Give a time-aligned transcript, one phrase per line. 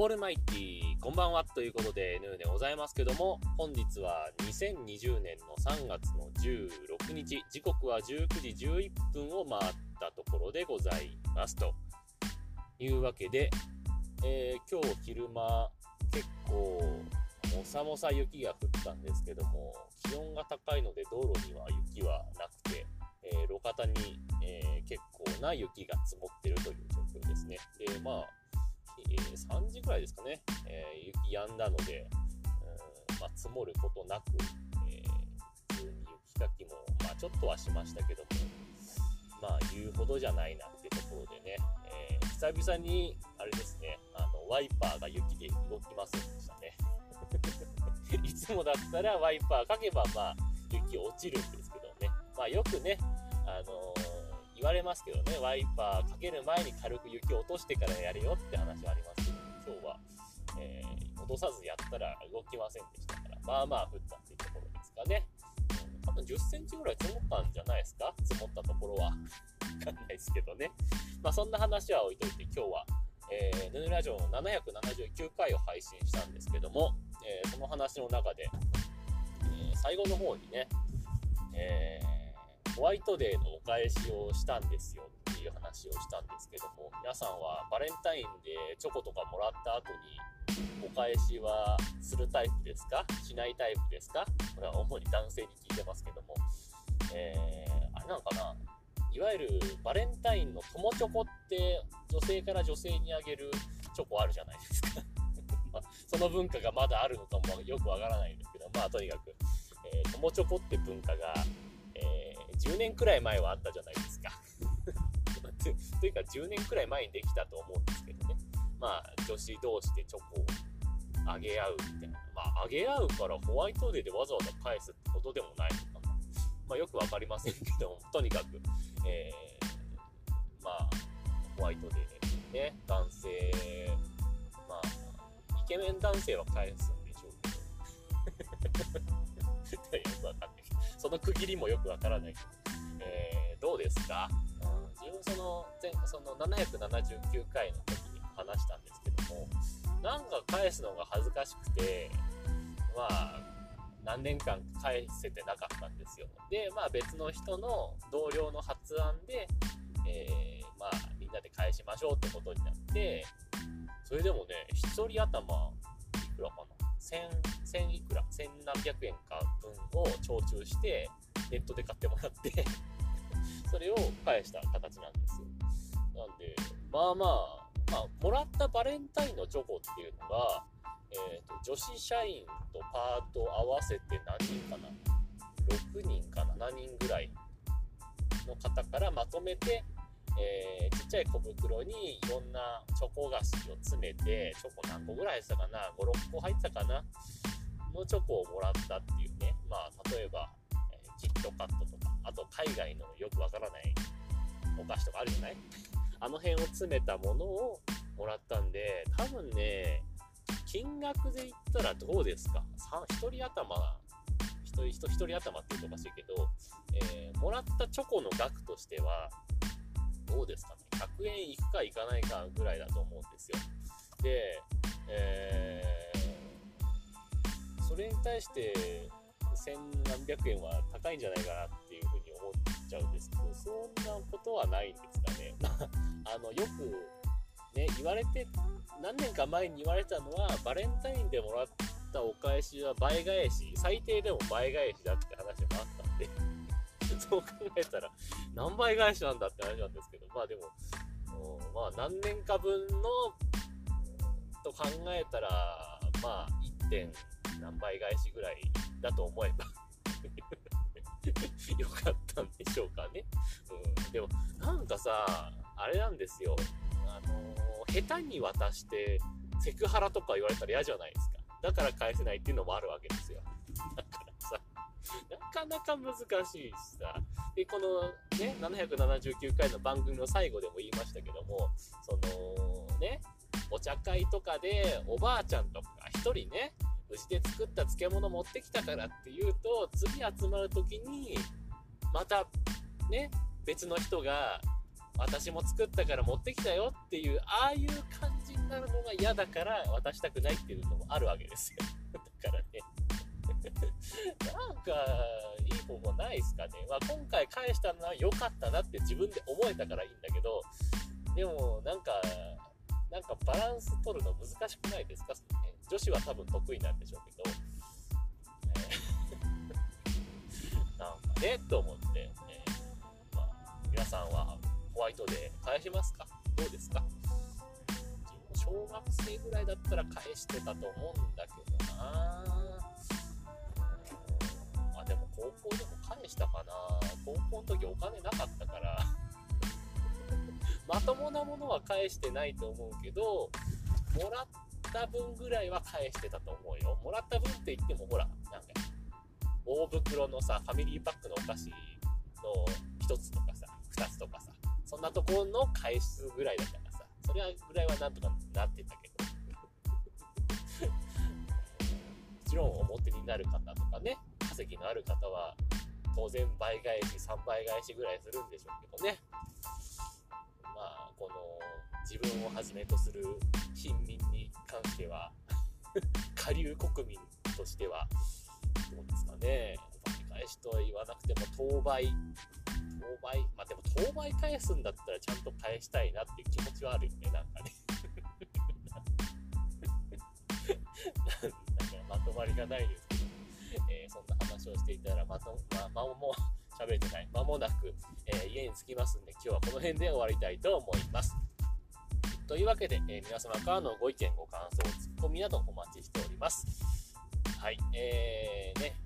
[0.00, 11.74] オールマイティこんばんはということで、ヌーでございますけども、本日は2020年の3月の16日、時刻は19時11分を回ったところでございますと
[12.78, 13.50] いうわけで、
[14.24, 15.68] えー、今日昼間
[16.10, 16.80] 結構
[17.54, 19.74] もさもさ雪が降ったんですけども、
[20.08, 22.86] 気温が高いので道路には雪はなくて、
[23.22, 27.58] えー、路肩に、えー、結構な雪が積もってるという状況ですね。
[27.78, 28.39] で、まあ、
[29.50, 32.06] 3時ぐらいですかね、え雪止んだので、
[33.10, 34.24] うんまあ、積もることなく、
[34.88, 35.02] え
[35.74, 36.70] 普通に雪かきも、
[37.04, 38.28] まあ、ちょっとはしましたけども、
[39.42, 46.76] まあ、言うほどじゃないなってところでね、え久々に、あれですね、あの、ワイパーが雪で動きませんでしたね。
[48.24, 50.36] いつもだったらワイパーかけば、まあ、
[50.70, 52.08] 雪落ちるんですけどね。
[52.36, 52.98] まあ、よくね、
[53.46, 54.09] あのー
[54.60, 59.96] 言われますけどね、ワイパーかける前に軽く雪を落としてからやれよって話はありますけど、今日は、
[60.58, 65.24] えー、落とさずやったら動きませんでしたから、まあまあ降ったっていうところですかね。
[66.04, 68.12] 多分10センチぐらい積もったんじゃないですか？
[68.22, 69.04] 積もったところは。
[69.04, 70.70] わかんないですけどね。
[71.22, 72.84] まあそんな話は置いといて今日は、
[73.32, 78.50] えー、ヌーラジオの779回を配信したんですけども、えー、その話の中で、
[79.44, 80.68] えー、最後の方にね、
[81.54, 82.19] えー
[82.76, 93.04] ホワイトデーのお返しをしたんですよっていう話をしたんですけども、皆さんはバレンタインでチョコとかもらった後にお返しはするタイプですか？
[93.22, 94.24] しないタイプですか？
[94.54, 96.34] これは主に男性に聞いてますけども、
[97.14, 98.54] えー、あれなのかな？
[99.12, 103.50] いわゆるバレンタインの友チョコって女性から女性にあげる
[103.94, 104.88] チョコあるじゃないですか。
[105.72, 109.34] まその文化がまだあるのかもよくわからないんですけど、まあとにかく、
[109.92, 111.34] えー、友チョコって文化が
[112.60, 114.30] 10年くらい前はあったじゃないですか
[116.00, 118.36] というか10年くらい前にできたと思うんですけどね。
[118.78, 120.46] まあ女子同士でチョコを
[121.26, 122.18] あげ合うみたいな。
[122.34, 126.18] まああげ合うからホワイトデーでわざわざ返すってことでもないのかな。
[126.66, 128.60] まあよくわかりませんけども、 とにかく、
[129.06, 130.90] えー、まあ
[131.56, 133.94] ホワイトデーでね、男性、
[134.68, 137.32] まあイケメン男性は返すんでしょう
[138.36, 138.60] けど。
[139.98, 140.59] よくわかんない。
[141.00, 142.46] その区切りもよくわからないけど、
[143.00, 144.28] えー、どうですか、
[144.60, 149.48] うん、自分その前その779回の時に話したんですけども
[150.02, 152.10] なんか返すのが恥ずかしくて
[152.94, 153.40] まあ
[154.04, 156.26] 何年間返せてなかったんですよ。
[156.50, 159.48] でまあ別の人の同僚の発案で、
[160.06, 163.24] えー、まあみんなで返しましょうってことになって
[164.04, 165.72] それでもね1人頭
[166.30, 166.79] いくらかな？
[167.00, 169.40] 1000、1000いくら、千何百円か
[169.92, 171.08] 分を徴収して、
[171.50, 172.64] ネットで買ってもらって
[173.70, 173.94] それを
[174.24, 175.46] 返した形なんですよ。
[176.14, 176.54] なんで、
[176.92, 180.64] まあまあ、まあ、もらったバレンタインのチョコっていうのが、
[181.10, 184.88] えーと、女子社員とパート合わせて何人かな
[185.68, 187.30] ？6人か7人ぐらい
[188.46, 189.84] の方からまとめて
[190.38, 197.04] えー、ちっちゃい小袋にいろんなチョコ菓子を詰めて、チョコ何個ぐらいしたかな ?5、6個入ってたかな？
[197.94, 199.54] のチョコをもらったっていうね。
[199.68, 203.94] まあ、例えば、えー、キットカットとか、あと海外のよくわからない
[204.78, 205.56] お菓子とかあるじゃない？
[206.20, 207.80] あの辺を詰めたものを
[208.16, 210.02] もらったんで、多分ね、
[210.66, 212.62] 金額で言ったらどうですか
[213.20, 213.76] ?1 人頭、
[214.66, 216.48] 1人 ,1 人頭って言うとおかしいけど、
[216.94, 219.30] えー、もらったチョコの額としては、
[220.30, 220.76] どうですかね、
[221.18, 223.58] 100円いくかいかないかぐらいだと思うんですよ。
[224.22, 224.62] で、
[225.08, 228.72] えー、それに対して
[229.54, 235.54] 千何百円は高いんじゃないかなっていうふうに思っちゃうんですけど、そんなことはないんですかね。
[236.24, 238.46] あの、よくね、言われて、
[239.02, 241.66] 何年か前に言われたのは、バレンタインでもらっ
[242.12, 245.89] たお返しは倍返し、最低でも倍返しだって話もあっ
[247.30, 247.46] そう考
[247.76, 248.10] えたら、
[248.54, 250.62] 何倍返しなんだって話なんですけど、まあでも、
[251.74, 253.02] まあ何年か分の、
[254.62, 255.48] と考えたら、
[256.22, 256.80] まあ 1.
[256.90, 257.10] 点
[257.60, 258.60] 何倍返しぐらい
[259.00, 259.64] だと思えば
[261.78, 263.24] よかったんでしょうかね。
[263.70, 264.28] うん、でも、
[264.58, 266.56] なんかさ、あれなんですよ。
[267.06, 269.20] あのー、下手に渡して、
[269.60, 271.38] セクハラとか言われたら嫌じゃないですか。
[271.62, 273.29] だから返せないっていうのもあるわけですよ。
[275.50, 276.14] か、なか難
[276.46, 277.14] しいしさ。
[277.54, 278.02] で、この
[278.38, 281.70] ね、779回の番組の最後でも言いましたけども、
[282.02, 283.20] そのね、
[283.70, 286.72] お茶会とかでおばあちゃんとか一人ね、
[287.10, 291.36] 牛で作った漬物持ってきたからっていうと、次集まる時に、
[292.12, 292.46] また
[293.10, 293.30] ね、
[293.64, 294.60] 別の人が、
[295.18, 297.88] 私も作ったから持ってきたよっていう、ああいう
[298.18, 301.78] 感じになるのが嫌だから渡したくないっていうのもあるわけですよ。
[302.12, 302.99] だからね。
[303.64, 303.72] な
[304.72, 304.92] んか、
[305.66, 306.72] いい方法ないですかね。
[306.88, 310.62] まあ、今回返したのは良かったなって自分で思えたからいいんだけど、
[311.34, 312.12] でも、なんか、
[313.10, 315.40] なんかバランス取るの難しくないですか、ね、
[315.90, 317.50] 女子は多分得意なんでしょうけど、
[319.32, 323.48] え、 なんかね、と思って、えー、まあ、
[323.90, 324.56] 皆さんは
[324.94, 326.26] ホワイトで返しますか？
[326.56, 327.02] どうですか？
[328.54, 331.52] 小学生ぐらいだったら返してたと思うんだけ
[331.88, 332.59] どな。
[335.40, 336.72] 高校でも返したかな。
[337.24, 338.98] 高校の時お金なかったから。
[340.86, 343.48] まともなものは返してないと思うけど
[344.14, 344.46] もらっ
[344.92, 346.98] た分ぐらいは返してたと思うよ。
[347.02, 348.68] もらった分って言ってもほらなんか
[349.64, 351.76] 大袋のさファミリーパックのお菓子の
[353.08, 353.66] 1つとかさ
[353.96, 354.52] 2つとかさ
[354.84, 359.14] そんなところの返すぐらいだからさそれはぐらいはなんとかなってたけど。
[360.90, 364.18] もちろん表になる方とかね。
[364.60, 365.54] 稼ぎのある方は
[366.14, 369.18] 当然倍返し3倍返しぐらいするんでしょうけどね
[370.62, 371.36] まあこの
[372.04, 373.24] 自分をはじめとする
[373.74, 375.32] 貧民に関しては
[376.36, 377.18] 下流国民
[377.56, 378.06] としては
[378.92, 379.78] どうですかね
[380.28, 382.12] 倍返しとは言わなくても当倍
[383.00, 387.72] 当倍、まあでも当倍返すんだったらちゃんと返したいなっていう気持ちはあるよね、なんかね。
[391.40, 391.56] なんか
[392.08, 393.09] まとまりがないです、
[394.10, 396.34] そんな話をしていたらまと、ま、ま、も
[396.80, 397.28] 喋れてない。
[397.32, 397.94] 間もなく、
[398.26, 401.36] えー、家に着きますんで、今日はこの辺で終わりたいと思います。
[402.48, 407.14] というわけで、えー、皆様からのご意見、ご感想、ツッコミなどお待ちしております。
[407.58, 408.96] はい、えー、ね、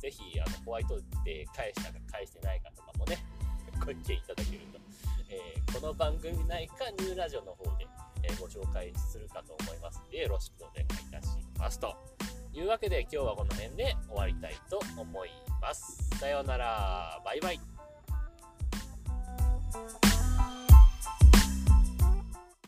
[0.00, 3.18] ぜひ、あの、ホワイトで返したか返してないかとかもね、
[3.84, 4.80] ご意見いただけると、
[5.28, 7.86] えー、この番組内かニューラジオの方で、
[8.24, 11.78] えー、ご紹介するかと思いますので、よろしくお願いいたします。
[11.78, 11.94] と
[12.52, 15.30] いうわけで今日はこの辺で終わりたいと思い
[15.60, 16.08] ます。
[16.18, 17.20] さようなら。
[17.24, 17.60] バイバイ。